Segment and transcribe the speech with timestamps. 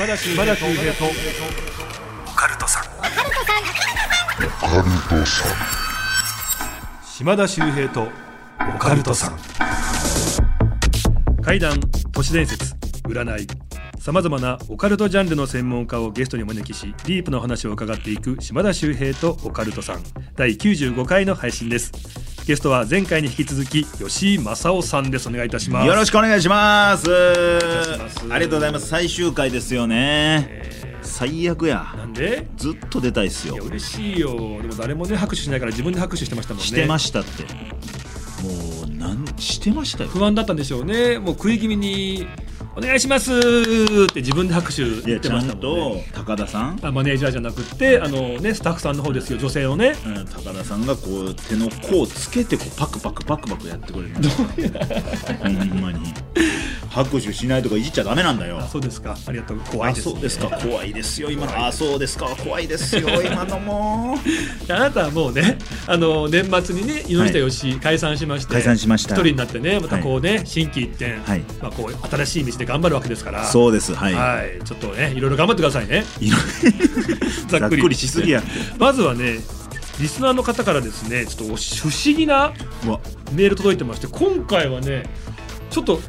[0.00, 2.84] 島田秀平とオカルトさん。
[7.04, 8.08] 島田秀平と
[8.74, 9.36] オカルトさん。
[11.42, 11.78] 怪談
[12.12, 12.74] 都市伝説
[13.06, 13.46] 占い。
[13.98, 20.02] さまざまなオカルトジャンルの専門家をゲストにお招きしディープな話を伺っていく島田秀平とオカルトさん。
[20.34, 21.92] 第95回の配信です
[22.46, 25.28] ゲストは前回に引き続き吉井正夫さんです。
[25.28, 25.86] お願いいたします。
[25.86, 27.08] よろしくお願いします。
[27.12, 28.88] ありがとうございます。
[28.88, 31.94] 最終回ですよね、最悪や。
[31.96, 32.48] なんで？
[32.56, 33.54] ずっと出たいっすよ。
[33.62, 34.36] 嬉しいよ。
[34.62, 36.66] でも誰もね拍手しないから自分で拍手してましたもんね。
[36.66, 37.44] してましたって。
[37.44, 40.10] もうなんしてましたよ。
[40.10, 41.18] 不安だったんでしょうね。
[41.18, 42.26] もう食い気味に
[42.76, 49.38] 「お願いします」って自分で拍手言ってましたもんとね高田さん、あマネージャーじゃなくってあのねスタッフさんの方ですよ。
[49.38, 49.94] 女性をね。
[50.06, 54.14] うん、高田さんがこう手の甲をつけてこうパクパクパクパクやってくれる。
[55.42, 56.00] ほんまに。
[56.90, 58.58] 拍手しないとかいじっちゃダメなんだよ。
[58.58, 59.16] あそうですか。
[59.26, 59.60] ありがとう。
[59.70, 60.48] 怖いあです、ね、そうですか。
[60.48, 61.66] 怖いですよ今の。
[61.66, 62.26] あそうですか。
[62.36, 64.18] 怖いですよ 今のも。
[64.68, 69.14] あなたはもうねあの年末にね井下よし解散しまして解散しました。
[69.14, 71.42] 一人になってねまたこうね、心機一転、はい。
[71.62, 73.44] まあ、こう新しい道で頑張るわけですから。
[73.44, 73.94] そうです。
[73.94, 76.04] はい、はい、ちょっとねいろいろ頑張ってくださいね。
[77.48, 78.42] ざざっくりしすぎや
[78.78, 79.38] まずはね
[80.00, 82.52] リスナーの方からですねちょっと不思議な
[83.32, 85.04] メール届いてまして今回はね
[85.70, 86.00] ちょっと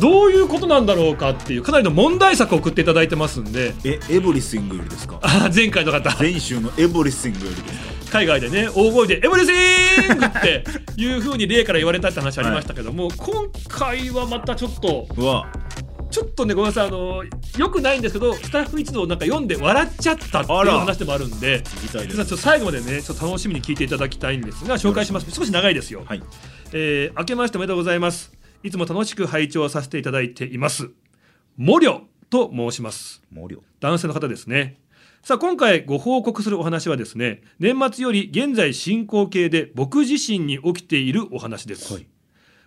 [0.00, 3.74] どういうことなんだろうかっていうかなりの問題作を送っていただいてますんで。
[3.84, 5.18] えエブリシングよりですか？
[5.22, 6.16] あ前回の方。
[6.18, 7.99] 前週のエブリシングよりですか？
[8.10, 9.52] 海外でね大声で「エブリシ
[10.12, 10.64] ング!」って
[10.96, 15.06] いうふうに例から言われたって話ありましたけども、今回はまたちょっと
[16.10, 17.22] ちょっとねごめんなさいあの
[17.56, 21.62] よくないんですけどスタッフ一同なんか読んで笑っちゃったっていう話でもあるんで
[22.36, 25.30] 最後までねちょっと楽しみに聞いていただきたいんですが紹介します。
[25.30, 26.22] 少し長いですよ、はい。
[26.72, 28.32] えー明けましておめでとうございます。
[28.64, 30.90] いつも楽しく拝聴させていただいています。
[31.56, 33.22] モリョと申します。
[33.80, 34.78] 男性の方ですね
[35.22, 42.06] さあ今回ご報告するお話はですね年末より現在進行形で僕自身に起きているお話です、はい。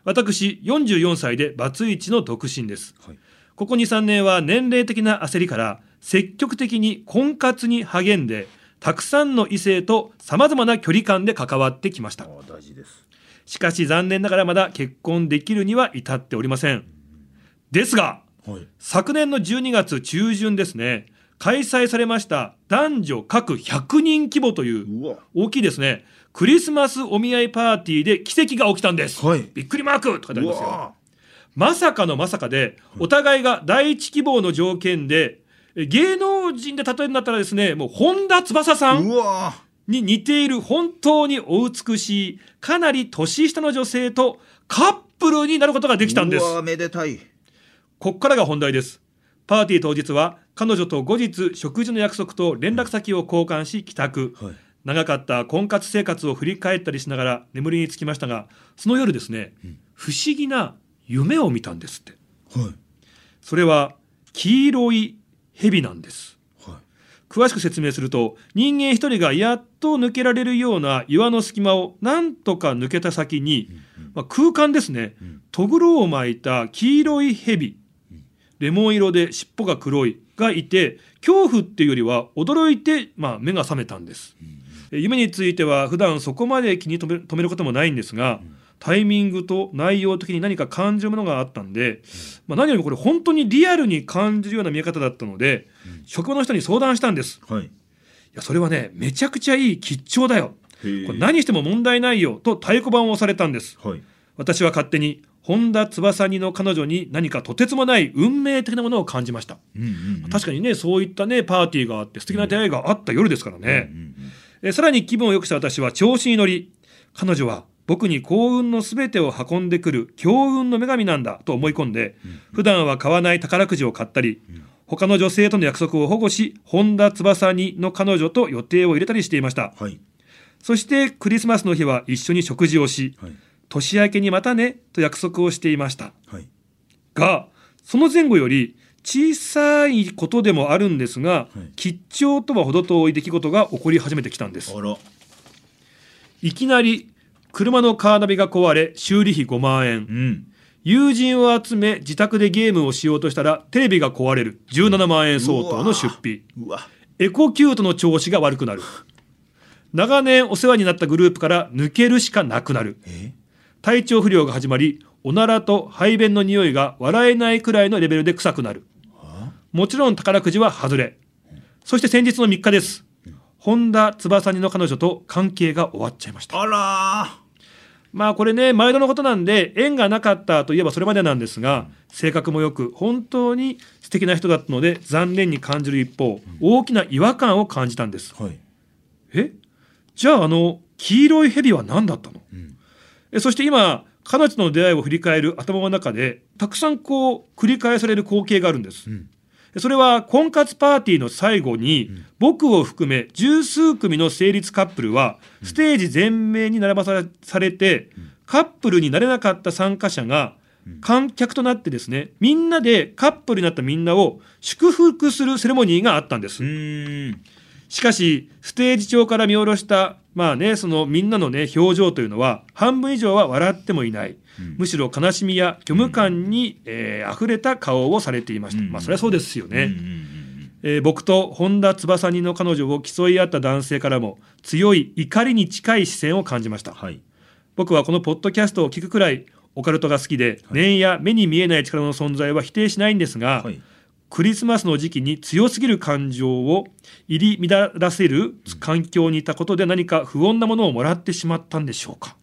[0.03, 2.94] 私44歳でバツイチの独身です。
[3.05, 3.17] はい。
[3.55, 8.47] ここ23年は年齢的な焦りから積極的に婚活に励んで
[8.79, 12.25] たくさんの異性とさまざまな距離感で関わってきました。
[12.25, 13.07] あ大事です。
[13.45, 16.85] しかし残念ながらまだ結婚できるには至っておりません。
[17.72, 18.67] ですがはい。
[18.77, 21.07] 昨年の12月中旬ですね
[21.43, 26.05] 開催されました男女各100人規模という大きいですね。
[26.31, 29.49] クリスマスお見合いパーティーで奇跡が起きたんです、はい。
[29.53, 30.95] びっくりマークとか書いてありますよ。
[31.53, 35.41] まさかのまさかでお互いが第一希望の条件で
[35.75, 39.11] え芸能人で例えるんだったらですねもう本田翼さん
[39.89, 44.39] に似ている本当にお美しいかなり年下の女性と
[44.69, 46.45] カップルになることができたんです。
[46.45, 47.19] うわめでたい。
[47.99, 49.02] こっからが本題です。
[49.47, 54.33] パーティー当日は彼女と後日食事の約束と連絡先を交換し帰宅。
[54.41, 54.55] はい。
[54.83, 59.53] 長かった婚活生活を振り返ったりしながら眠りにつきましたが、その夜ですね、
[59.93, 62.17] 不思議な夢を見たんですって。
[62.59, 62.75] はい。
[63.41, 63.95] それは
[64.33, 65.17] 黄色い
[65.53, 66.37] 蛇なんです。
[66.65, 66.75] はい。
[67.29, 73.69] 詳しく説明すると人間一人がやっと抜けられるような岩の隙間をなんとか抜けた先に、
[74.13, 75.15] まあ、空間ですね、
[75.51, 77.77] とぐろを巻いた黄色い蛇、
[78.59, 84.35] レモン色で尻尾が黒いがいて恐怖っていうよりは驚いて、まあ、目が覚めたんです、
[84.91, 88.41] え夢については普段そこまで気に留めることもないんですが、
[88.79, 92.01] タイミングと内容的に何か感じるものがあったんで、
[92.47, 95.67] まあ、何よりもこれ本当にリアルに感じるような見え方だったので、
[96.05, 97.39] 職場の人に相談したんです。
[97.47, 97.65] はい。
[97.65, 97.69] い
[98.35, 100.55] やそれはねめちゃくちゃいい吉兆だよ。
[100.81, 103.77] これ何しても問題ないよと太鼓判を押されたんです。
[103.81, 104.01] はい。
[104.35, 109.89] 私は勝手に本田翼にの彼女に何かとてつもない運命的なものを感じました、うんうん
[110.23, 110.29] うん。
[110.29, 114.13] 確かにねそういったねパーティーがあって素敵な出会いがあった夜ですからね、うんうん
[114.65, 116.71] えさらに気分を良くした私は調子に乗り
[117.13, 122.15] 彼女は僕に幸運のすべてを運んでくる強運の女神なんだと思い込んで、
[122.53, 124.41] 普段は買わない宝くじを買ったり、
[124.85, 129.73] 他の女性との約束を保護し本田翼にの彼女と予定を入れたりしていました。
[129.77, 130.00] はい。
[130.62, 133.31] そしてクリスマスの日は一緒に食事をし、はい
[133.73, 136.13] 年明けにまたねと約束をしていました。
[136.27, 136.47] はい。
[137.15, 137.47] が
[137.83, 141.59] その前後より小さいことでもあるんですが、い。
[141.75, 144.71] 吉兆とは程遠い出来事が起こり始めてきたんです。
[146.43, 147.09] いきなり
[147.51, 149.97] 車のカーナビが壊れ修理費5万円。
[149.97, 150.47] うん。
[150.83, 154.61] 友人を集め自宅でゲームをしようとしたらテレビが壊れる。
[154.71, 156.43] 17万円相当の出費。
[156.59, 156.87] うわ。
[157.17, 158.81] エコキュートの調子が悪くなる。
[159.93, 162.97] 長年お世話になったグループから抜けるしかなくなる。
[163.05, 163.33] え？
[163.83, 168.85] 体調不良が始まりおならと排便の匂いが笑えないくらいのレベルで臭くなる。
[169.74, 171.18] もちろん宝くじは外れ。
[171.83, 173.03] そして先日の3日です。
[173.57, 176.62] 本田翼にの彼女と関係が終わっちゃいました。
[176.62, 177.38] あら
[178.13, 188.33] まあこれね毎度のことなんで縁がなかったといえばそれまでなんですが性格もよく本当に素敵な人だったので残念に感じる一方大きな違和感を感じたんです。
[188.33, 188.57] ーはい。
[189.33, 189.51] え？
[190.15, 192.41] じゃああの黄色い蛇は何だったの、ん。
[192.50, 192.72] え
[193.39, 199.30] そして今彼女との出会いを振り返る頭の中でたくさんこう繰り返される光景があるんです、ん。
[199.77, 208.09] それは婚活パーティーの最後に、僕を含め十数組の成立カップルはステージ全面に並ばさされて、
[208.45, 210.56] カップルになれなかった参加者が
[211.01, 216.63] 観客となってですねみんなでカップルになったみんなを祝福するセレモニーがあったんです。
[217.89, 224.35] しかしステージ上から見下ろしたまあねそのみんなのね表情というのは半分以上は笑ってもいない、
[224.77, 228.91] むしろ悲しみや虚無感に、えー溢れた顔をされていました、うん。
[228.91, 230.24] まあそれはそうですよね、うんうんうん
[230.83, 236.94] えー僕と本田翼にの彼女を競い合った男性からも強い怒りに近い視線を感じました。
[236.94, 237.21] はい。
[237.75, 239.45] 僕はこのポッドキャストを聞くくらい
[239.75, 243.81] オカルトが好きで、念や目に見えない力の存在は否定しないんですが、はい
[244.33, 246.88] クリスマスの時期に強すぎる感情を
[247.27, 252.35] 入り乱らせる環境にいたことで何か不穏なものをもらってしまったんでしょうか。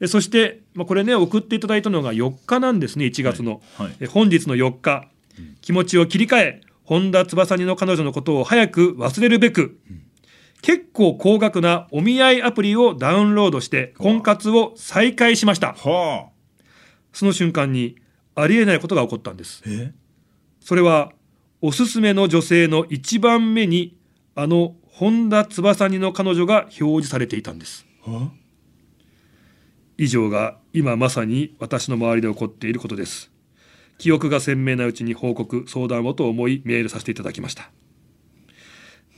[0.00, 3.06] えそして、まあ、これね送っていただいたのが4日なんですね。
[3.06, 3.96] 1月の、はいはい。
[4.02, 5.08] え本日の4日、
[5.62, 9.80] 気持ちを切り替え本田翼にの彼女のことを早く忘れるべく、
[10.62, 15.72] 結構高額なお見合いアプリをダウンロードして婚活を再開しました。
[15.72, 16.30] はあ。
[17.12, 17.96] その瞬間に
[18.36, 19.64] ありえないことが起こったんです。
[19.66, 19.92] え？
[20.66, 21.12] それは
[21.62, 23.96] おすすめの女性の一番目に
[24.34, 27.86] あの本田翼にの彼女が表示されていたんです。
[28.04, 28.32] は？
[29.96, 33.30] 以上が今まさに私の周りで起こっていることです。
[33.98, 37.70] 記憶が鮮明なうちに報告相談をと思いメールさせていただきました。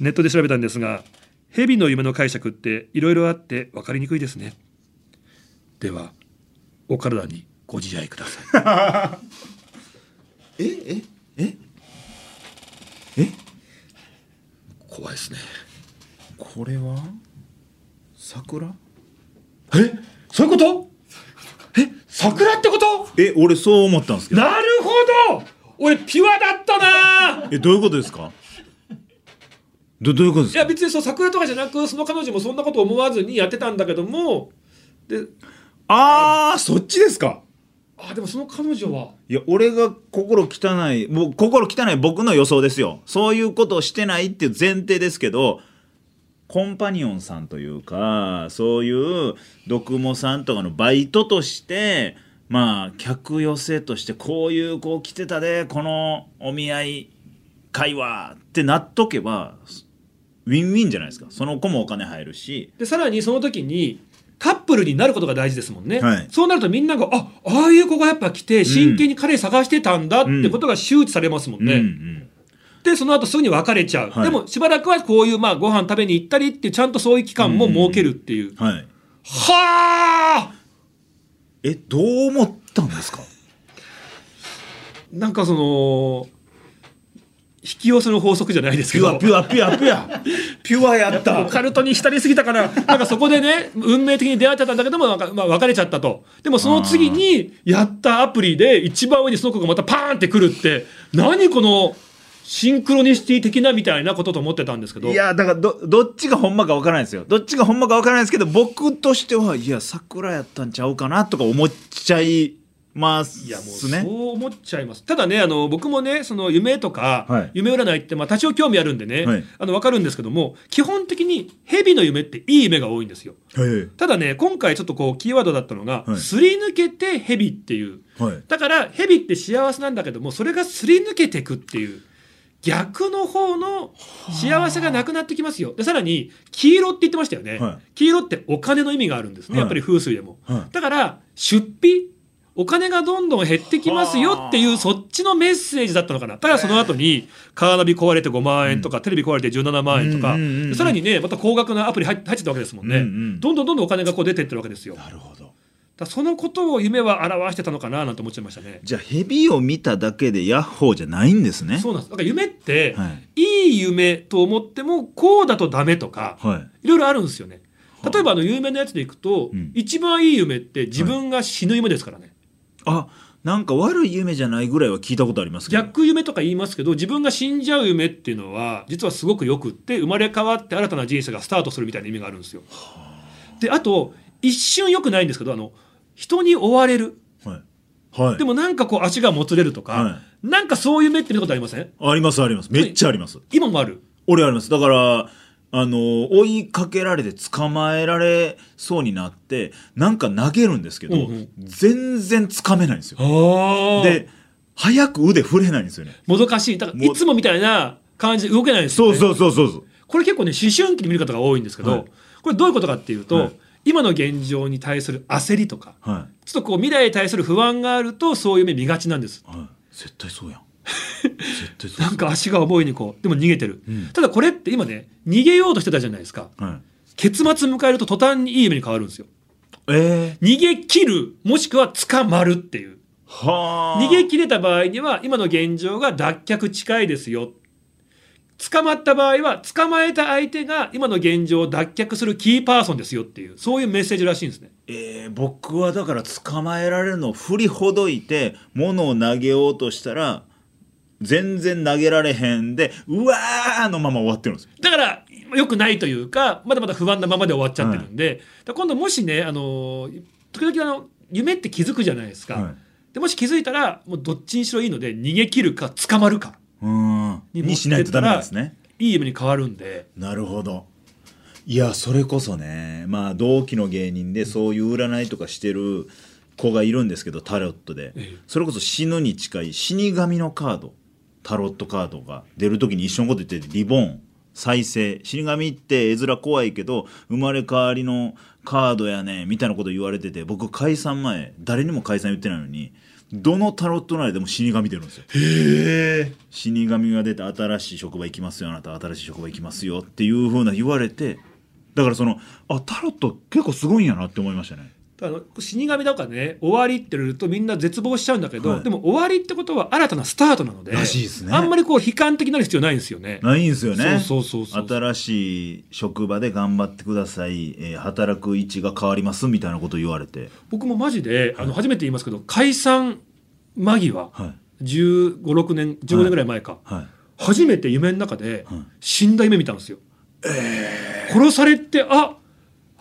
[0.01, 1.03] ネットで調べたんですが
[1.49, 4.53] 蛇の夢の解釈っていろいろあって分かりにくいですね。
[5.81, 6.13] では
[6.89, 9.19] お体にご自愛くださ
[10.59, 10.63] い。
[10.63, 10.67] え
[11.01, 11.18] え？
[11.39, 11.57] え？
[13.17, 13.29] え？
[14.89, 15.39] 怖いですね。
[16.37, 16.97] これは？
[18.17, 18.75] 桜？
[19.75, 19.99] え？
[20.31, 20.91] そういうこと？
[21.81, 21.89] え？
[22.09, 23.09] 桜ってこと？
[23.17, 24.41] え俺そう思ったんですけど。
[24.41, 24.91] なるほ
[25.39, 25.45] ど！
[25.79, 27.49] 俺ピュアだったな！
[27.53, 28.33] えどういうことですか？
[30.01, 30.59] どどういうことですか？
[30.61, 34.51] いや別にそう桜とかじゃなくその彼女もそんなこと思わずにやってたんだけども。
[35.07, 35.21] で
[35.87, 37.43] ああそっちですか？
[38.01, 39.11] あでもその彼女は？
[39.29, 43.01] いや俺が心汚いもう心汚い僕の予想ですよ。
[43.07, 45.61] そういうことをしてないっていう前提ですけど
[46.47, 49.35] コンパニオンさんというかそういう
[49.69, 52.17] 読モさんとかのバイトとして
[52.49, 57.11] まあ客寄せとしてこういう子来てたでこのお見合い
[57.73, 59.57] 会話ってなっとけば
[60.47, 61.27] ウィンウィンじゃないですか。
[61.29, 62.73] その子もお金入るし。
[62.79, 64.01] でさらにその時に
[64.39, 66.29] カップルになることが大事ですもんね、はい。
[66.31, 72.29] そうなるとみんながあああいう子がやっぱ来て真剣に彼探してたんだってことが周知されますもんね、うんうん。
[72.85, 74.25] でその後すぐに別れちゃう、はい。
[74.25, 78.75] でもしばらくはこういうまあご飯食べに行ったりっていうちゃんとそういう期間も設けるっていう、はい。
[79.25, 80.53] はあ！
[81.65, 83.19] えどう思ったんですか？
[85.13, 86.38] なんかその引
[87.77, 90.21] き寄せの法則じゃないですけピュどアピュアピュアピュア。
[90.63, 91.41] ピュアやった。
[91.41, 96.25] オカルトに浸りすぎたからなんかそこでね運命的に出会ってたんだけどもなんか、まあ、別れちゃったと。
[96.43, 101.97] でもその次にやったアプリで一番上にその子がまたパーンってくるって何この
[102.45, 105.11] シンクロニシティ的なみたいなことと思ってたんですけど。
[105.11, 107.25] いやだからどどっちがほんまかわからないですよ。
[107.29, 112.55] どっちがほんまかわからないですけど僕としてはいや桜やったんちゃうかなとか思っちゃい
[112.99, 115.05] ますいやもうねそう思っちゃいます。
[115.05, 117.51] ただねあの僕もねその夢とか、はい。
[117.55, 119.45] 夢占いってまあ多少興味あるんでね、はい。
[119.59, 123.35] あの分かるんですけども基本的に蛇の夢っていい夢が多いんですよ。
[123.55, 126.17] はいただね今回ちょっとこうキーワードだったのが、はい。
[126.19, 128.01] すり抜けて蛇っていう。
[128.19, 128.43] はい。
[128.49, 132.03] だから蛇って幸せなんだけどもそれがすり抜けていくっていう
[132.61, 133.95] 逆の方の
[134.33, 135.75] 幸せがなくなってきますよ。
[135.75, 137.79] でさらに黄色って言ってましたよね、はい。
[137.95, 139.61] 黄色ってお金の意味があるんですね、はい。
[139.61, 140.73] やっぱり風水でも、はい。
[140.73, 142.07] だから出費
[142.61, 146.39] お金がどんどん減ってきますよっていうそっちのメッセージだったのかな。
[146.39, 150.37] ただその後にカーナビ壊れて5万円とか、テレビ壊れて17万円とか、
[150.77, 153.41] さらにねまた高額なアプリ入入ってたわけですもんね、うんうん。
[153.41, 154.97] どんどんどんどんお金がこう出てってるわけですよ。
[154.97, 155.53] なるほど。
[155.99, 158.81] らそのことを夢は表してたのかななんて思っちゃいましたね。
[158.83, 161.79] じゃあ蛇を見ただけでヤッホーじゃないんですね。
[161.79, 162.11] そうなんです。
[162.11, 163.43] だから夢って、はい。
[163.43, 166.87] い、い夢と思ってもこうだとダメとかはい。
[166.87, 167.61] いろいろあるんですよね。
[168.13, 169.73] 例えばあの有名なやつでいくと、うん。
[169.75, 172.33] 一番いい夢って自分が死ぬ夢ですからね、
[172.87, 173.09] あ
[173.45, 175.83] なんか悪い夢じゃないぐらいは聞いたことありますけど。
[175.83, 182.63] 逆夢とか言いますけど自分が死んじゃう夢っていうのは実はすごくよくって生まれ変わって新たな人生がスタートするみたいな意味があるんですよ。
[183.61, 185.73] であと一瞬よくないんですけどあの
[186.15, 187.21] 人に追われる。
[187.45, 187.63] は
[188.19, 191.93] い、はい、でもなんかこう足がもつれるとか、はなんかそういう夢って見たことありません？
[192.01, 192.73] ありますあります。
[192.73, 193.39] めっちゃあります。
[193.53, 194.03] 今もある？
[194.27, 194.69] 俺あります。
[194.69, 195.31] だから
[195.71, 201.49] あの追いかけられて捕まえられそうになってなんか投げるんですけど、うんうん。
[201.59, 203.19] 全然つかめないんですよ。
[204.03, 204.29] でで
[204.75, 206.15] 早く腕振れないんですよね。
[206.27, 206.79] もどかしい。
[206.79, 209.85] だからもいつもみたいな感じで動けないんですよ、ね、そうそうそうそうそう。
[210.07, 212.05] これ結構ね思春期に見る方が多いんですけど、はい。
[212.43, 213.53] これどういうことかっていうと、はい。
[213.85, 216.47] 今の現状に対する焦りとかはい。
[216.47, 219.45] ちょっとこう未来に対する不安があるとそういう夢見がちなんです。
[219.47, 219.69] はい。
[219.93, 220.61] 絶対そうやん
[221.99, 224.09] なんか足が重いにこうでも逃げてる、うん。
[224.13, 226.49] ただこれって今ね逃げようとしてたじゃないですか。
[226.59, 227.15] はい。
[227.17, 229.27] 結末迎えると途端にいい夢に変わるんですよ。
[229.89, 232.99] ええ逃げ切るもしくは捕まるっていう。
[233.27, 234.03] はあ。
[234.03, 237.53] 逃げ切れた場合には今の現状が脱却近いですよ。
[238.71, 244.71] 捕まった場合は捕まえた相手が今の現状を脱却するキーパーソンですよっていうそういうメッセージらしいんですね。
[244.89, 250.43] えー僕はだから捕まえられるのを振りほどいて物を投げようとしたら
[251.21, 254.67] 全然投げられへんでうわーのまま終わってるんです。
[254.67, 260.11] よだから良くないというかまだまだ不安なままで終わっちゃってるんで、だから今度もしねあの
[260.53, 262.75] 時々あの夢って気づくじゃないですか、はい。
[263.15, 266.59] でもし気づいたらもうどっちにしろいいので逃げ切るか捕まるか。
[266.83, 267.43] うーん。
[267.53, 268.77] ににしないとダメなんですね。
[268.99, 270.07] いい夢に変わるんで。
[270.17, 270.87] なるほど。
[271.67, 276.09] いやそれこそねまあ同期の芸人でそういう占いとかしてる
[276.57, 278.13] 子がいるんですけどタロットで。
[278.17, 278.37] ええ。
[278.47, 280.93] それこそ死ぬに近い死神のカード
[281.49, 284.21] タロットカードが出る時に一緒のこと言っててリボン
[284.53, 285.21] 再生。
[285.23, 288.35] 死神って絵面怖いけど生まれ変わりの
[288.67, 292.93] カードやねみたいなこと言われてて僕解散前誰にも解散言ってないのに
[293.33, 295.25] どのタロット内でも死神出るんですよ。
[295.27, 301.39] へえ死神が出て新しい職場行きますよあなた新しい職場行きますよっていう風な言われて
[301.95, 302.39] だからその
[302.69, 308.85] あタロット結構すごいんやなって思いましたねあの死神だからね終わりって言るとみんな絶望しちゃうんだけど、はい。
[308.85, 311.53] でも終わりってことは新たなスタートなのでらしいですね。
[311.53, 313.41] あんまりこう悲観的になる必要ないんですよね。
[313.43, 314.21] ないんですよね。
[314.21, 320.51] そうそうそう新しい職場で頑張ってください、えー働く位置が変わりますみたいなこと言われて。
[320.71, 323.19] 僕もマジであの初めて言いますけど解散
[323.77, 324.85] 間際はい。
[324.85, 327.07] 1 5 6年15年ぐらい前か、はい。
[327.37, 328.83] 初めて夢の中ではい。
[329.01, 329.99] 死んだ夢見たんですよ。
[331.33, 332.37] 殺されてあ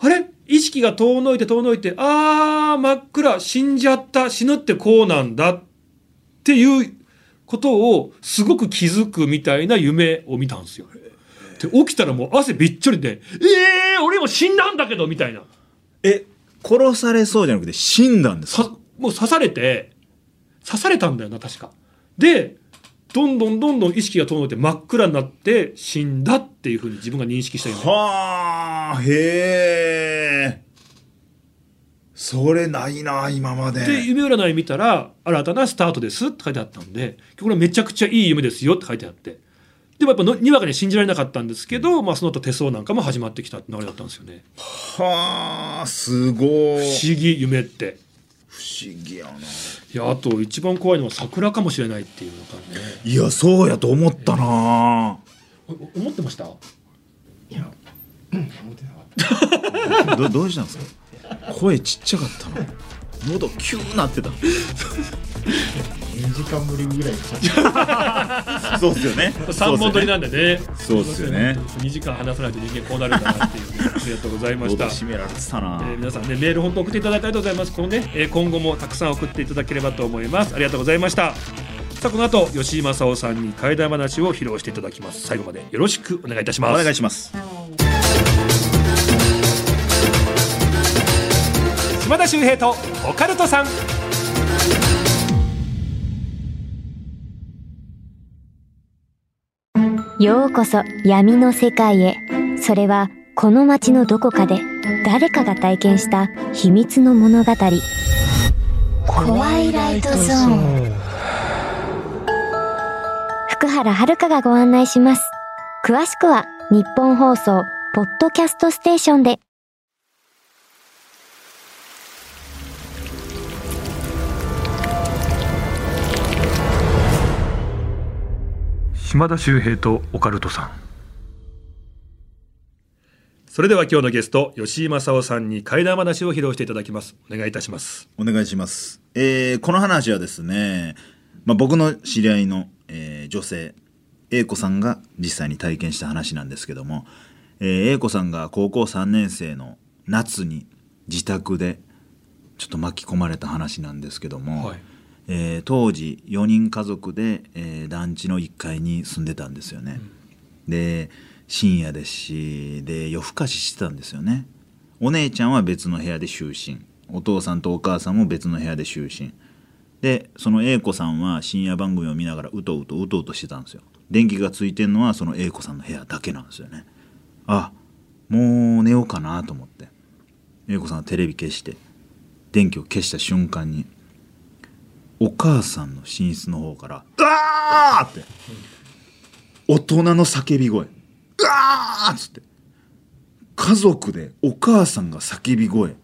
[0.00, 0.30] あれ？
[0.48, 5.62] 意識が遠のいて遠のいてあー真っ暗死んじゃった死ぬってこうなんだっ
[6.42, 6.94] ていう
[7.46, 10.86] ことをすごく気づくみたいな夢を見たんですよ。
[11.60, 15.42] で起きたらもう汗びっちょりで「えー、俺も死んだんだけど」みたいな
[16.02, 16.24] え
[16.64, 18.62] 殺されそうじゃなくて死んだんですか？
[18.64, 19.90] さもう刺されて
[20.64, 21.70] 刺されたんだよな確か。
[22.16, 22.56] で
[23.12, 27.80] どんどんどんどん意識が遠のいて真っ暗になって死んだっていうふうに自分が認識した夢。
[27.82, 30.62] はあへえ。
[32.14, 33.86] それないな今まで。
[33.86, 39.38] で夢占い見たら「新たなスタートです」って書いてあったんでこれめちゃくちゃいい夢ですよって書いてあって。
[39.98, 44.44] でもやっぱのにわかに信じられなかったんですけど、まあ、その後手相なんかも始まってきたって流れだったんですよね。
[44.56, 46.48] はあすごい。
[46.48, 47.98] 不思議夢って
[48.48, 49.32] 不思議やな。
[49.32, 49.34] い
[49.92, 53.00] やあと一番怖いのは桜かもしれないっていうのがね。
[53.04, 55.18] いやそうやと思ったな。
[55.68, 56.44] お思ってました？
[56.44, 56.48] い
[57.50, 57.70] や、
[58.32, 59.00] うん、思ってなか
[60.04, 60.16] った。
[60.16, 61.52] どどうしたんですか？
[61.54, 62.66] 声ちっちゃかったな
[63.26, 64.30] 喉キューなってた。
[64.30, 64.34] 2
[66.34, 68.78] 時間ぶりぐらいか。
[68.78, 69.32] そうっすよね。
[69.36, 70.60] 3本撮りなんでね。
[70.74, 71.56] そうっすよね。
[71.78, 73.64] 2時間話さないと人間こうなるんだなっていう。
[73.94, 75.04] ありがとうございま喉した。
[75.04, 77.72] 締められてたな、えー皆さんねメール本当送っていただいてありがとうございます。
[77.72, 80.54] このね、えー今後もたくさん送っていただければと思います。
[80.54, 81.34] ありがとうございました。
[81.34, 85.26] さあこの後吉井正夫さんに怪談話を披露していただきます。
[85.26, 86.80] 最後までよろしくお願いいたします。
[86.80, 87.32] お願いします
[92.08, 92.74] 島田秀平と
[93.06, 93.66] オカルトさん
[100.18, 102.16] ようこそ闇の世界へ。
[102.62, 104.58] それはこの街のどこかで
[105.04, 107.52] 誰かが体験した秘密の物語。
[109.06, 110.92] 怖いライトゾーン。
[113.50, 115.22] 福原遥がご案内します。
[115.84, 119.40] 詳しくは日本放送ポッドキャストステーションで。
[129.10, 130.70] 島田秀平とオカルトさん。
[133.46, 137.16] それでは今日のゲスト吉井正夫さんに怪談話を披露していただきます。
[137.32, 138.10] お願いいたします。
[138.18, 139.00] お願いします。
[139.14, 140.94] えーこの話はですね、
[141.46, 143.74] まあ、僕の知り合いの、えー女性
[144.30, 147.06] A 子さんが実際に体験した話なんですけども、
[147.60, 150.66] えー A 子さんが高校3年生の夏に
[151.06, 151.80] 自宅で
[152.58, 154.78] ちょっと巻き込まれた話なんですけども、はい
[155.28, 160.00] えー当時4人家族で、えー団地の1階に住んでたんですよね。
[160.66, 161.10] で
[161.46, 164.46] 深夜ですしで夜更かししてたんですよね。
[165.00, 166.84] お姉ちゃんは別の部屋で就寝。
[167.10, 169.32] お父さんとお母さんも別の部屋で就寝。
[170.00, 173.82] でその A 子さんは深夜番組を見ながらうとうとうとうとしてたんですよ。
[174.10, 176.86] 電気がついてんのはその A 子さんの部屋だけなんですよね。
[177.46, 177.72] あ
[178.28, 179.88] もう寝ようかなと思って。
[180.68, 181.76] A 子さんはテレビ消して
[182.52, 183.86] 電気を消した瞬間に
[185.20, 188.24] お母さんの寝室の方から「うわー!」って
[189.66, 190.88] 大人の叫び声「う
[191.44, 192.42] わー!」っつって
[193.56, 195.96] 家族でお母さんが叫び声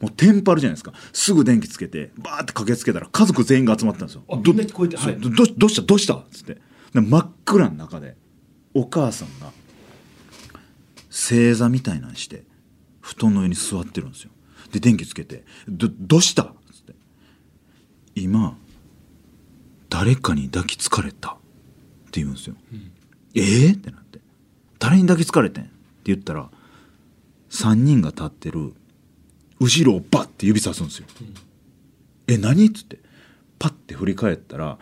[0.00, 6.54] もうテンパるじゃないですかすぐ電気つけてバーって駆けつけたら家族全員が集まったんですよあどみんな聞こえてはいどどどうしたどうしたっつって
[6.94, 8.16] で真っ暗の中で
[8.72, 9.52] お母さんが
[11.10, 12.44] 正座みたいなんして
[13.00, 14.30] 布団の上に座ってるんですよ
[14.72, 16.59] で電気つけて「どどうした?」っつって
[18.20, 18.56] 「今
[19.88, 21.34] 誰かに抱きつかれた」っ
[22.10, 22.54] て言うんですよ、
[23.34, 24.20] えーってなって
[24.78, 25.72] 「誰に抱きつかれてん?」って
[26.04, 26.48] 言ったら
[27.50, 28.72] 3人が立ってる
[29.58, 31.06] 後ろをバッて指さすんですよ。
[32.26, 32.66] え何？
[32.66, 32.98] っつって
[33.58, 34.78] パッて振り返ったら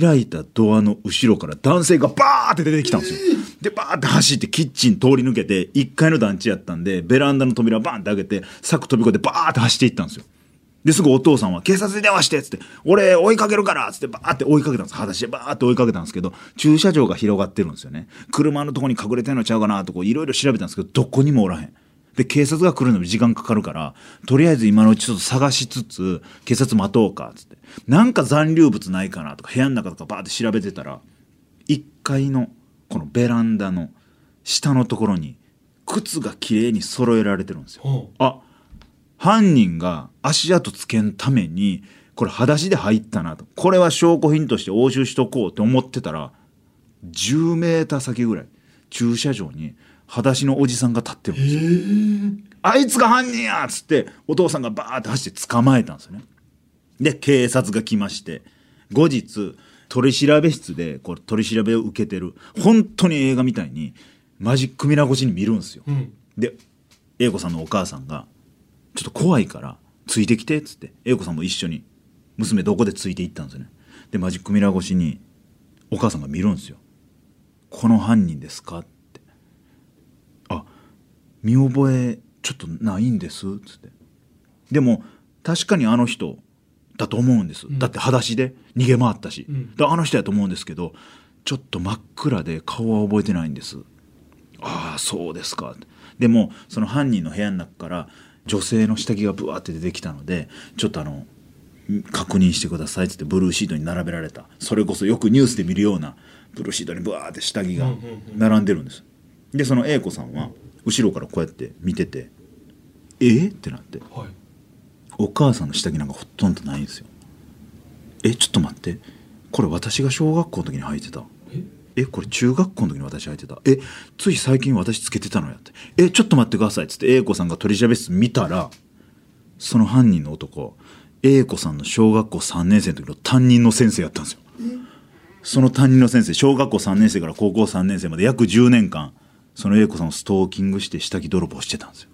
[0.00, 3.18] 開いたドアの後ろから男性がバーって出てきたんですよ。
[3.60, 10.24] でバーって走ってキッチン通り抜けて1階の団地やったんでベランダの扉バーンって開けて柵飛び越えてバーって走っていったんですよ。
[10.84, 14.94] ですぐお父さんは「警察に電話して」っつって「俺追いかけるから」っつってバーって追いかけたんです。
[14.94, 18.08] 裸足でバーって追いかけたんですけど駐車場が広がってるんですよね。
[18.30, 21.72] 車のとこに隠れてんのちゃうかなとこいろいろ調べたんですけどどこにもおらへん。
[22.16, 23.94] で警察が来るのに時間かかるから
[24.26, 27.56] とりあえず今のうちちょっと探しつつ警察待とうかっつって。
[27.86, 31.00] なんか残留物ないかなとか部屋の中とかバーって調べてたら
[31.68, 32.50] 1階の
[32.88, 33.88] このベランダの
[34.44, 35.38] 下のところに
[35.86, 37.82] 靴がきれいに揃えられてるんですよ。
[37.82, 38.40] ほあ
[39.22, 41.84] 犯人が足跡つけんために
[42.16, 46.32] これ裸足で入ったなとこれは証拠品として押収しとこうって思ってたら
[47.08, 48.46] 10メーター先ぐらい
[48.90, 49.76] 駐車場に
[50.08, 52.54] 裸足のおじさんが立ってるんですよ。
[52.62, 56.24] あいつが犯人やっつってお父さんがバーって走って捕まえたんですよね。
[57.00, 58.42] で警察が来まして
[58.92, 59.54] 後日
[59.88, 63.94] 取り調べ室でこれ取り調べを受けてる本当に映画みたいに
[64.40, 65.84] マジックミラー越しに見るんですよ。
[65.86, 66.54] うんで
[67.20, 68.26] 英子さんのお母さんが
[68.94, 71.84] 「ちょっと怖いからついてきて」っつって英子さんも一緒に
[72.36, 73.70] 娘どこでついていったんですよね。
[74.10, 75.20] でマジックミラー越しに
[75.90, 76.76] お母さんが見るんですよ
[77.70, 79.20] 「この犯人ですか?」って
[80.48, 80.64] 「あ
[81.42, 83.90] 見覚えちょっとないんです」っつって。
[84.70, 85.04] でも
[85.42, 86.38] 確かにあの人
[86.96, 87.78] だと思うんです、ん。
[87.78, 89.74] だって裸足で逃げ回ったし、ん。
[89.74, 90.94] であの人やと思うんですけど
[91.44, 93.78] ちょっと真っ暗で顔は覚えてないんです。
[94.60, 95.74] ああそうですか。
[96.18, 98.08] でもその犯人の部屋の中から
[98.46, 101.12] 女性の下着がブワーって出てきたのでちょっとあの
[101.90, 104.46] ん確認してくださいっつってブルーシートに並べられた。
[104.58, 106.16] それこそよくニュースで見るような
[106.54, 107.90] ブルーシートにブワーって下着が
[108.36, 109.04] 並んでるんです。
[109.52, 110.50] でその A 子さんは
[110.84, 112.30] 後ろからこうやって見てて
[113.20, 113.98] 「えってなって。
[113.98, 114.28] はい。
[115.18, 117.06] お母さんの下着なんかほとんどないんですよ。
[118.24, 118.98] えちょっと待って。
[119.50, 121.22] これ私が小学校の時に履いてた
[121.96, 123.60] えこれ中学校の時に私履いてた？
[123.64, 123.78] え
[124.18, 125.72] つい最近私つけてたのやって。
[125.96, 128.70] えちょっと待ってくださいっつって A 子さんが取り調べ室見たら
[129.58, 130.76] その犯人の男
[131.22, 134.40] A 子さんの小学校3年生の時の担任の先生やったんですよ。
[135.42, 139.12] その担任の先生小学校3年生から高校3年生まで約10年間
[139.54, 142.08] その A 子さんをストーキングして下着泥棒してたんですよ。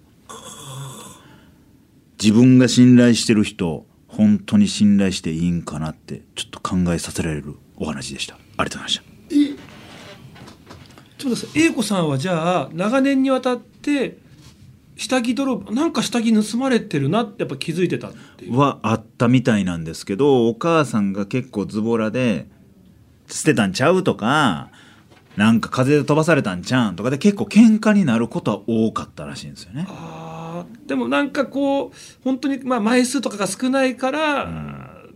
[2.21, 8.35] 自分が信頼してる人本当に信頼していいんかなってちょっと考えさせられるお話でした。
[8.35, 9.08] ありがとうございました。
[11.19, 14.19] ちょっと待ってください A 子さんはじゃあ長年にわたって
[14.97, 18.59] 下着泥棒なんか下着盗まれてるなってやっぱ気づいてたっていう。
[18.59, 22.47] はあったみたいなんですけどお母さんが結構ズボラで
[23.29, 24.03] 捨てたんちゃう？
[24.03, 24.71] とか
[25.37, 26.97] なんか風で飛ばされたんちゃうん？
[26.97, 29.87] とかで結構喧嘩になることは多かったらしいんですよね。
[29.89, 31.93] あーでもなんかこう
[32.25, 34.47] 本当にまあ枚数とかが少ないから、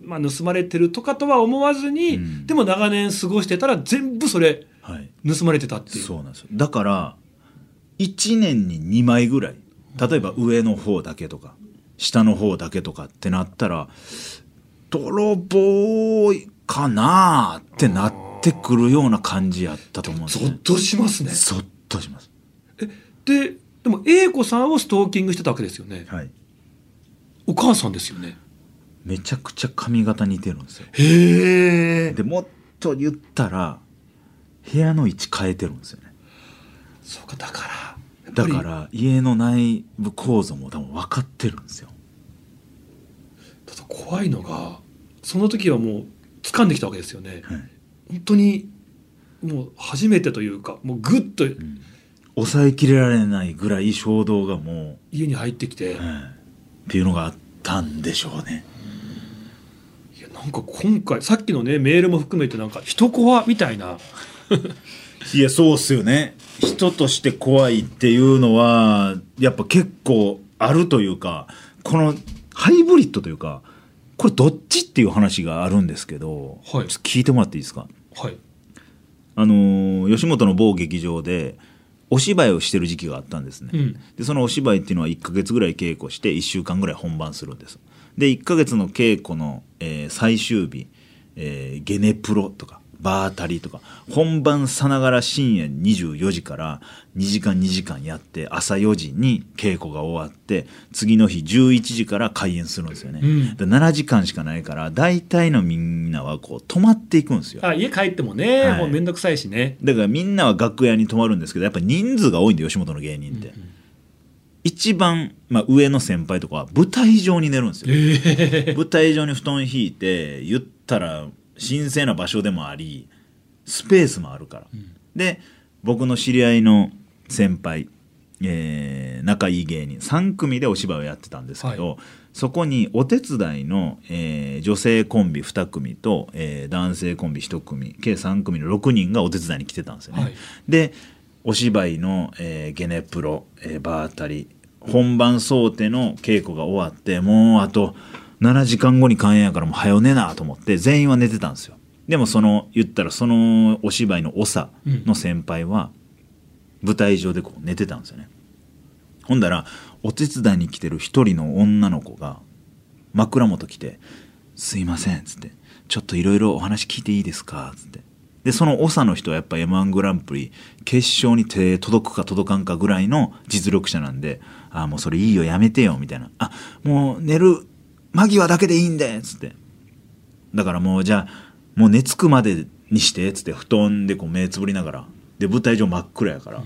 [0.01, 2.47] まあ、盗まれてるとかとは思わずに、うん。
[2.47, 6.05] でも長年過ごしてたら全部それはい、盗まれてたっていう。
[6.05, 6.49] そうなんですよ。
[6.53, 7.17] だから
[7.99, 9.57] 1年に2枚ぐらい。
[9.99, 11.55] 例えば上の方だけとか
[11.99, 13.89] 下の方だけとかってなったら
[14.91, 16.33] 泥棒
[16.67, 20.59] かなってなってくるような感じやったと思うんですよ、ね。
[20.65, 21.31] ゾッとしますね。
[21.31, 22.31] ゾッとします。
[23.25, 26.07] ででも A 子さんをストーキングしてたわけですよね。
[26.09, 26.31] はい。
[27.47, 28.39] お母さんですよね。
[29.05, 30.87] めちゃくちゃ髪型似てるんですよ。
[30.93, 32.47] へえでもっ
[32.79, 33.81] と言ったら
[34.71, 36.13] 部屋の位置変えてるんですよね。
[37.03, 37.69] そうかだか
[38.27, 41.89] らだから家の内部構造も多分分かってるんですよ。
[43.67, 44.81] ただ怖いのが
[45.23, 46.07] その時はもう
[46.43, 47.43] 掴んできたわけですよね。
[47.45, 47.71] はい。
[48.11, 48.71] 本当に
[49.43, 51.45] もう初めてというかもうグッと
[52.35, 56.43] 抑えきれられないぐらい衝動がも家に入ってきて、う、はい。
[56.87, 58.65] っていうのがあったんでしょうね。
[60.19, 63.99] いやなんか今回さっきのねメールも含めてなんか人怖みたいな
[65.35, 66.35] いやそうっすよね。
[66.61, 71.47] 人として怖いっていうのはやっぱ結構あるというか
[71.83, 72.15] この
[72.55, 73.63] ハイブリッドというか
[74.17, 76.89] これどっちっていう話があるんですけど、はい。
[76.89, 77.89] ちょっと聞いてもらっていいですか？
[78.15, 78.37] はい。
[79.35, 81.57] あのー吉本の某劇場で
[82.11, 83.97] お芝居をしてる時期があったんですね、うん。
[84.17, 87.79] でそのお芝居っていうのは1ヶ月ぐらい稽古して1週間ぐらい本番するんです。
[88.19, 90.87] で1ヶ月の稽古の、えー最終日、
[91.37, 96.81] えーゲネプロとかバータリとか本番さながら深夜24時から
[97.17, 103.57] 2時間2時間やって朝4時に稽古が終わって次の日11時から開演するんですよね、うん。
[103.57, 107.67] で7時間しかないから大体のみんなはこう泊まっていくんですよ。
[107.67, 108.79] あ家帰ってもね、はい。
[108.79, 109.77] もうめんどくさいしね。
[109.83, 113.53] だからみんなは楽屋に泊まるんですけどやっぱ人数が多いんで吉本の芸人って、
[114.65, 121.27] 一番、まあ、上の先輩とかは舞台上に寝るんですよ、え舞台上に布団引いて言ったら
[121.69, 123.09] 神聖な場所でもあり
[123.65, 124.67] スペースもあるから、
[125.15, 125.41] で
[125.83, 126.91] 僕の知り合いの
[127.29, 127.89] 先輩、
[128.43, 131.97] えー仲いい芸人3組でお芝居をやってたんですけど、は
[132.33, 140.23] そこにお手伝いの、えー女性コンビ2組と、えー男性コンビ1組計3組の6人がお手伝いに来てたんですよね。
[140.25, 140.35] はい。
[140.69, 140.93] で
[141.45, 144.49] お芝居の、えーゲネプロ、えーバータリ
[144.81, 147.95] 本番想定の稽古が終わってもうあと
[148.43, 151.77] 7時間後に開演やからもう早寝なと思って全員は寝てたんですよ。
[152.09, 155.91] でもその言ったらそのお芝居の長の先輩は
[156.83, 158.29] 舞台上でこう寝てたんですよね。
[159.23, 159.65] ほんだら
[160.03, 162.41] お手伝いに来てる一人の女の子が
[163.15, 164.01] 枕元来て
[164.57, 165.53] 「すいません」っつって
[165.87, 168.01] 「ちょっといろいろお話聞いていいですか?」っつって。
[168.43, 170.51] でその長の人はやっぱ m 1グランプリ
[170.85, 176.51] 決勝に手届くか届かんかぐらいの実力者なんで「ああもうそれいいよやめてよ」みたいな「あ
[176.83, 177.65] もう寝る
[178.13, 179.55] 間際だけでいいんで」っつって
[180.55, 185.07] だからもうじゃあもう寝つくまでにしてっつって布団でこう目つぶりながら。
[185.39, 186.63] で舞台上真っ暗やから、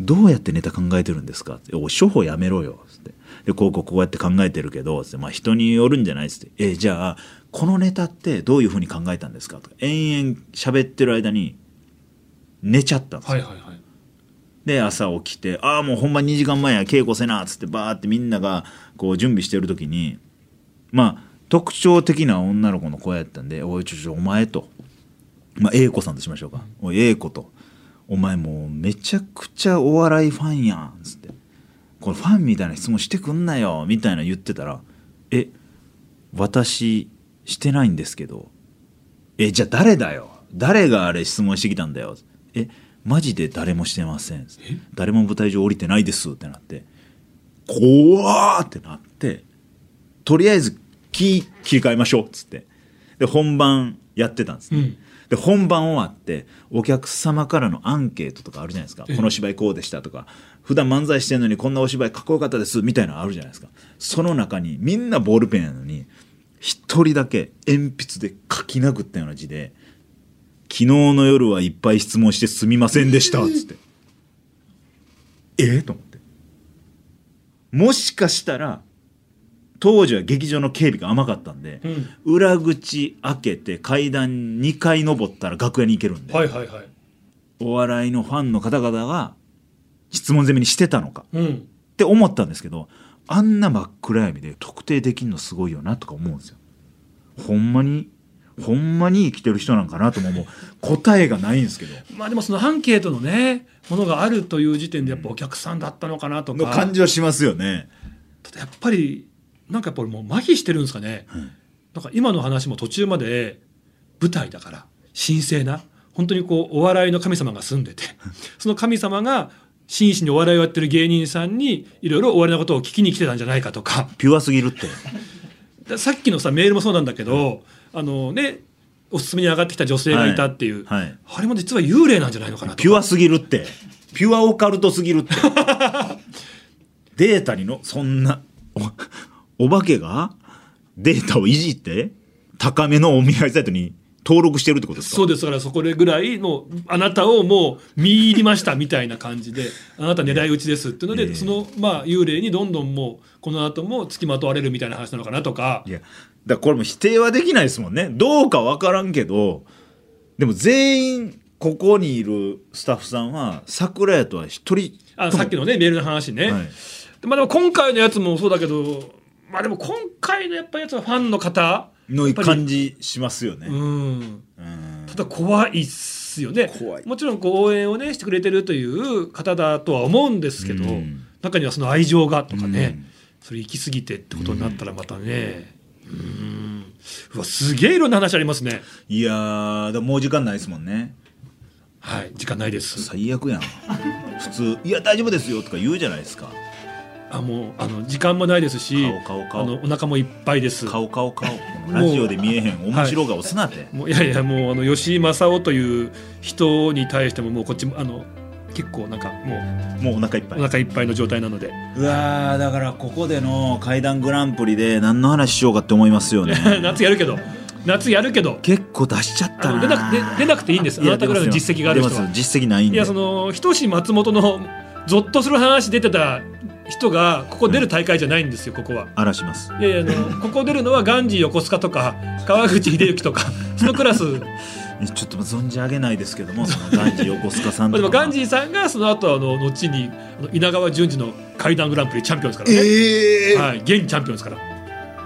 [0.00, 1.56] どうやってネタ考えてるんですか？
[1.56, 3.10] って「おい処方やめろよ」つって。
[3.46, 7.16] でこうこうこうやって考えてるけどつって、まあ、人によるんじゃないっつって「えじゃあ
[7.50, 9.76] このネタってどういうふうに考えたんですか?」とか。
[9.80, 11.56] 延々喋ってる間に
[12.62, 13.80] 寝ちゃったんですよ、はいはいはい。
[14.66, 18.64] で朝起きて「ああもうほんま2時間前や稽古せな」っつってバーってみんなが
[18.96, 20.18] こう準備してる時に
[20.92, 24.68] まあ特徴的な女の子の声やったんで「おいちょちょお前」と、
[25.56, 27.50] まあ、A 子さんとしましょうか「おい A 子と。
[28.08, 31.30] お前もうめちゃくちゃお笑いファンやん」つって
[32.00, 34.80] 「これファンみたいな質問してくんなよ」みたいな言ってたら
[35.30, 35.48] 「え
[36.34, 37.08] 私
[37.44, 38.50] してないんですけど。
[39.38, 40.30] えじゃあ誰だよ。
[40.52, 42.16] 誰があれ質問してきたんだよ。
[42.54, 42.68] え
[43.04, 44.46] マジで誰もしてません。
[44.94, 46.84] 誰も舞台上降りてないですってなって。
[47.66, 49.44] 怖ーってなって
[50.30, 50.78] とりあえず
[51.10, 52.64] 気切り替えましょうっつって。
[53.18, 54.96] で本番やってたんですね、うん。
[55.28, 59.16] で本番終わってお客様からのアンケートとかあるじゃないですか、ええ。
[59.16, 60.28] この芝居こうでしたとか。
[60.62, 63.66] 普段漫才してんのにこんなお芝居かっこよかったですみたいなのあるじゃないですか。
[63.98, 66.06] その中にみんなボールペンやのに
[66.60, 69.72] 一人だけ鉛筆で書き殴ったような字で
[70.70, 73.74] 「昨日の夜はいっぱい質問してすみませんでした」っつって。
[75.58, 75.82] ええ？
[75.82, 76.18] と思って。
[77.72, 78.80] もしかしたら
[79.80, 82.34] 当時は劇場の警備が甘かったんで、うん。
[82.34, 86.84] 裏口開けて階段2階登ったら楽屋に行けるんで、はいはいはい。
[87.60, 89.34] お笑いのファンの方々が
[90.10, 91.46] 質問攻めにしてたのかうん。
[91.46, 91.50] っ
[91.96, 92.88] て思ったんですけど
[93.26, 96.56] あんな真っ暗闇で特定できんのすごいよなとか思うんですよ。
[97.46, 98.08] ほんまに
[98.60, 100.46] ほんまに生きてる人なんかなとも思う。
[100.80, 101.94] 答えがないんですけど。
[102.16, 107.88] まあでもそのアンケートのねものがあるという時点でやっぱお客さんだったのかなとのか、感じはしますよね。
[108.42, 109.29] ただやっぱり
[109.70, 111.26] なんかやっぱりもう麻痺してるんですかね、
[111.94, 113.60] なんか今の話も途中まで
[114.20, 118.04] 舞台だから神聖な本当にこうお笑いの神様が住んでて
[118.58, 119.50] その神様が
[119.86, 124.08] 真摯にお笑いをやってる芸人さんにいろいろお笑いのことを聞きに来てたんじゃないかとか。
[124.18, 124.86] ピュアすぎるって。
[125.88, 128.60] ださっきのさメールもそうなんだけど、あのね
[129.10, 131.00] おすすめに上がってきた女性がいたっていう、はい。
[131.02, 131.18] はい。
[131.26, 132.82] あれも実は幽霊なんじゃないのかなとか。
[132.82, 133.66] ピュアすぎるって。
[134.14, 135.34] ピュアオカルトすぎるって。
[137.16, 138.40] データにのそんな
[139.60, 140.32] おお化けが
[140.96, 142.12] データをいじって
[142.58, 143.94] 高めのお見合いサイトに
[144.24, 145.16] 登録してるってことですか？
[145.16, 145.42] そうです。
[145.42, 149.64] だからそこでぐらいのあなたをもう見入りましたみたいな感じで
[149.98, 151.34] あなた狙い撃ちですっていうので、ええ。
[151.34, 155.84] そのまあ幽霊にどんどんもうこの後も付きまとわれるみたいな話なのかなとか。
[155.86, 156.00] いや
[156.46, 158.08] だこれも否定はできないですもんね。
[158.10, 159.64] どうか分からんけど
[160.38, 166.62] でも全員ここにいるスタッフさんは桜屋とは一人あさっきのねメールの話ね、はい。
[167.20, 169.18] でまあ、でも今回のやつもそうだけど
[169.50, 173.66] まあでも今回のやっぱやつはファンの方の感じしますよね。
[173.68, 173.76] うん。
[173.76, 175.06] うん。
[175.06, 176.72] ただ怖いっすよね。
[176.78, 177.06] 怖い。
[177.06, 181.26] もちろんこう応援をねしてくれてるという方だとは思うんですけど、うん。
[181.42, 183.06] 中にはその愛情がとかね、うん。
[183.40, 185.74] それ行き過ぎてってことになったらまたね。
[186.06, 186.84] うん。
[187.34, 188.82] うわすげえいろんな話ありますね。
[189.08, 191.14] いやもう時間ないですもんね。
[191.98, 193.02] はい時間ないです。
[193.02, 193.60] 最悪やん。
[193.60, 196.50] 普通「いや大丈夫ですよ」とか言うじゃないですか。
[197.30, 199.60] あもうあの時間もないですし顔顔顔。
[199.62, 200.86] あのお腹もいっぱいです。
[200.86, 201.48] 顔顔顔。
[201.90, 203.86] ラジオで見えへん面白顔すなって。
[203.92, 208.24] もういやいやもうあの吉井正夫という人に対してももうこっちもあの
[208.74, 209.60] 結構なんかも
[210.00, 210.58] もうお腹いっぱい。
[210.58, 211.72] うお腹いっぱいの状態なので。
[211.96, 216.54] うわーだからここでの怪談グランプリで何の話しようかって思いますよね。
[216.82, 217.38] 夏やるけど。
[217.86, 218.58] 夏やるけど。
[218.62, 221.00] 結構出しちゃったな出なく出出なくていいんです。
[221.00, 222.28] あなたぐらいの実績がある人は。
[222.32, 222.96] 実績ないんで。
[222.96, 224.60] いやそのひとし松本の
[225.06, 226.40] ゾッとする話出てた
[226.90, 229.06] 人がここ出る大会じゃないんですよここは。
[229.14, 229.72] 荒らします。
[229.80, 232.14] いやいやあの ここ出るのはガンジー横須賀とか
[232.46, 234.24] 川口秀幸とかそのクラス。
[235.14, 238.02] ちょっと存じ上げないですけどもそのガンジー横須賀さんとか。
[238.02, 244.56] まあでもガンジーさんがその後あの後にあの稲川淳二の怪談グランプリチャンピオンですからね、ええはい、現チャンピオンですから。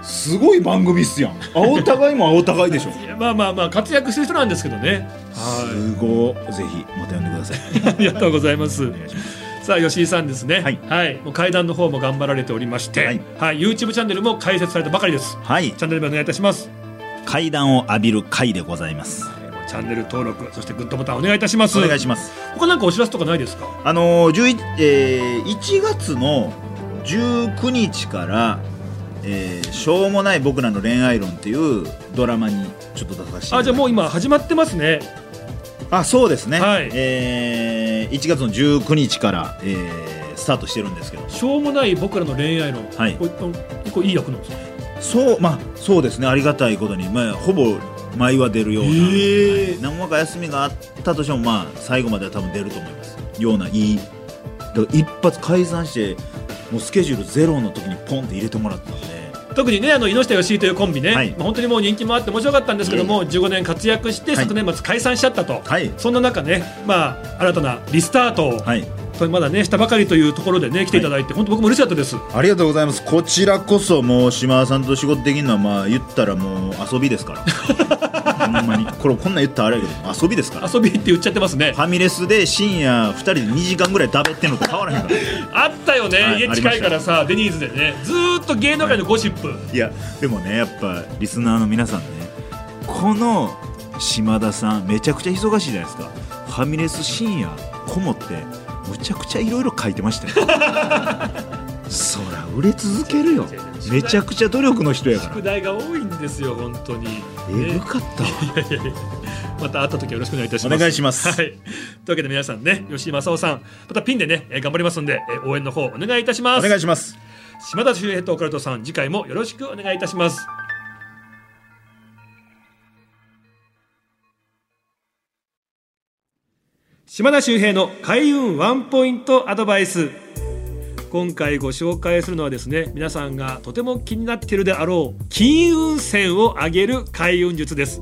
[0.01, 1.33] すごい番組っすやん。
[1.53, 2.91] 青互いも青互いでしょ。
[3.17, 5.09] まあまあまあ活躍してる人なんですけどね。
[5.33, 7.89] はすごいぜひまた呼んでくださいい。
[7.89, 8.85] ありがとうございます。
[8.85, 10.61] お願いしますさあ吉井さんですね。
[10.61, 10.69] は
[11.05, 11.15] い。
[11.23, 13.57] もう怪談の方も頑張られておりまして、ははい。
[13.57, 15.37] い YouTube チャンネルも開設されたばかりです。
[15.37, 15.71] はい。
[15.71, 16.69] チャンネル名お願いいたします。
[17.25, 19.23] 階段を浴びる回でございます。
[19.67, 21.79] チャンネル登録そしてグッドボタンお願いいたします。
[21.79, 22.31] お願いします。
[22.53, 23.67] 他なんかお知らせとかないですか？
[23.83, 26.53] あのー、11えー1月の
[27.03, 28.59] 19日から、
[29.23, 34.99] えーしょうもない僕らの恋愛論」っていうドラマにちょっと出させてあじゃあもう今始まってますね
[35.91, 36.89] あそうですね、はい。
[36.93, 41.27] えー1月の19日から、えースタートしてるんですけど。
[41.29, 42.85] しょうもない僕らの恋愛論。
[42.97, 43.15] はい。
[43.15, 43.29] これ
[43.85, 44.57] 結構いい役なんですか？
[45.01, 46.27] そうまあそうですね。
[46.27, 47.77] ありがたいことに、まあ、ほぼ
[48.17, 49.71] 毎話出るような、へー。
[49.71, 49.81] はい。
[49.81, 50.71] 何話か休みがあっ
[51.03, 53.17] たとしてもまあ最後までは多分出ると思います。
[53.39, 56.21] ようないいだから一発解散して
[56.71, 59.07] もうスケジュールゼロの時にポンって入れてもらったんで
[59.55, 61.31] 特にねあの猪下義井というコンビね、はい。
[61.31, 64.43] まあ、本当にもう人気もあって面白かったんですけども、15年活躍してはい。
[64.43, 65.91] 昨年末解散しちゃったと、はい。
[65.97, 68.85] そんな中ね、まあ、新たなリスタートを、はい。
[69.29, 72.17] まだねしたばかりというところでね来ていただいて、本当僕も嬉しかったです。
[72.33, 73.03] ありがとうございます。
[73.03, 77.45] こちらこそもう島田さんと仕事できるのはまあ言ったらもう遊びですから
[78.37, 78.85] ほんまに。
[78.85, 80.69] これこんなん言ったらあれやけど遊びですから。
[80.71, 81.73] 遊びって言っちゃってますね。
[81.73, 85.09] ファミレスで深夜2人で2時間ぐらい食べてんのと変わらへんか
[85.51, 85.65] ら。
[85.65, 87.95] あったよね、はい家近いからさデニーズでね。
[88.03, 92.05] ずーっと芸能界のゴシップ、いやでもねやっぱリスナーの皆さんね
[92.85, 93.57] この
[93.99, 96.09] 島田さんめちゃくちゃ忙しいじゃないですか。
[96.47, 97.49] ファミレス深夜
[97.87, 98.43] こもって
[98.89, 100.47] むちゃくちゃいろいろ書いてましたよ
[101.89, 103.45] そら売れ続けるよ。
[103.91, 105.33] めちゃくちゃ努力の人やから。
[105.35, 108.29] 宿題が多いんですよ本当に、えぐねかったわ。
[109.61, 110.75] また会った時はよろしくお願いいたします。
[110.75, 111.27] お願いします。
[111.29, 111.55] はい、という
[112.09, 117.15] わけで皆さんね吉井正夫さんまたピンでねえー頑張りますんでえー応援の方お願いいたしまおす願いします。
[117.69, 120.45] 島田秀平とオカルトさん次回もよろしくお願いいたします。
[127.05, 130.09] 島田秀平の開運ワンポイントアドバイス
[131.15, 138.01] 今回ご紹介するのはですね皆さんがとても気になっているであろう金運線を上げる開運術です。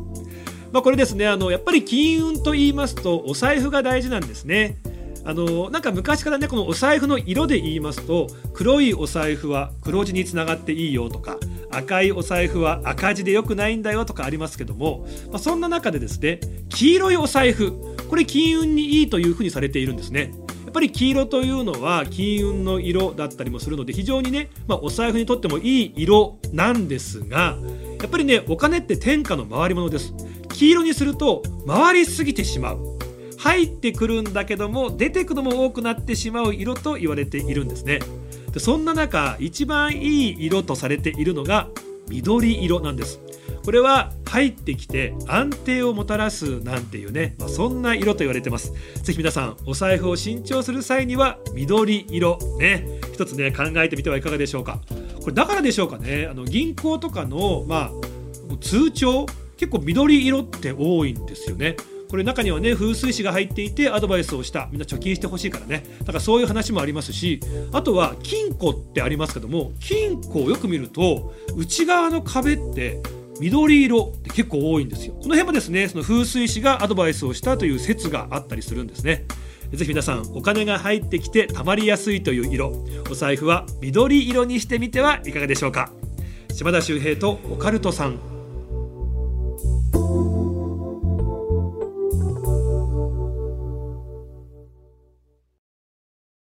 [0.72, 4.80] まあ、これですねあのやっぱり金運と言いますとお財布が大事なんですね。
[5.26, 11.38] あのなんか昔からねこのお財布の色で言いますと黒いお財布は黒字につながっていいよとか
[11.70, 20.34] 赤いお財布は赤字で良くないんだよとかありますけども、まあ、そんな中でですね黄色いお財布これ金運にいいというふうにされているんですね。
[20.74, 27.58] ぱり黄色というのは金運の色だったりもするので非常にね、まあ、お財布にとってもいい色なんですが
[28.02, 30.14] やっぱりねお金って天下の回り物です。
[30.50, 33.00] 黄色にすると回りすぎてしまう。
[33.38, 38.00] 入ってくるんだけども出てくのも多くなってしまう色と言われているんですね。
[38.52, 41.68] でそんな中一番いい色とされているのが
[42.08, 43.20] 緑色なんです。
[43.64, 48.74] これは入ってきて安定をもたらすなんていうね、まあ、そんな色と言われてます。
[49.02, 54.80] ぜひ皆さんお財布を新調する際には緑色ね一つね考えてみてはいかがでしょうか。
[55.22, 56.28] これだからでしょうかね。
[56.30, 61.78] あの銀行とかのまあ通帳結構緑色って多いんですよね。
[62.10, 64.68] これ中にはね風水師が入っていてアドバイスをした。
[64.72, 65.86] みんな貯金してほしいからね。
[66.00, 67.40] だからそういう話もありますし
[67.72, 73.02] あとは金庫ってありますけども金庫をよく見ると内側の壁って
[73.40, 75.14] 緑色って結構多いんですよ。
[75.14, 79.26] この辺もですねその風水師がアドバイスをしたという説があったりするんですね。
[79.72, 85.92] ぜひ皆さんお金が入ってきてたまりやすいという色お財布は緑色にしてみてはいかがでしょうか。
[86.54, 88.33] 島田秀平とオカルトさん。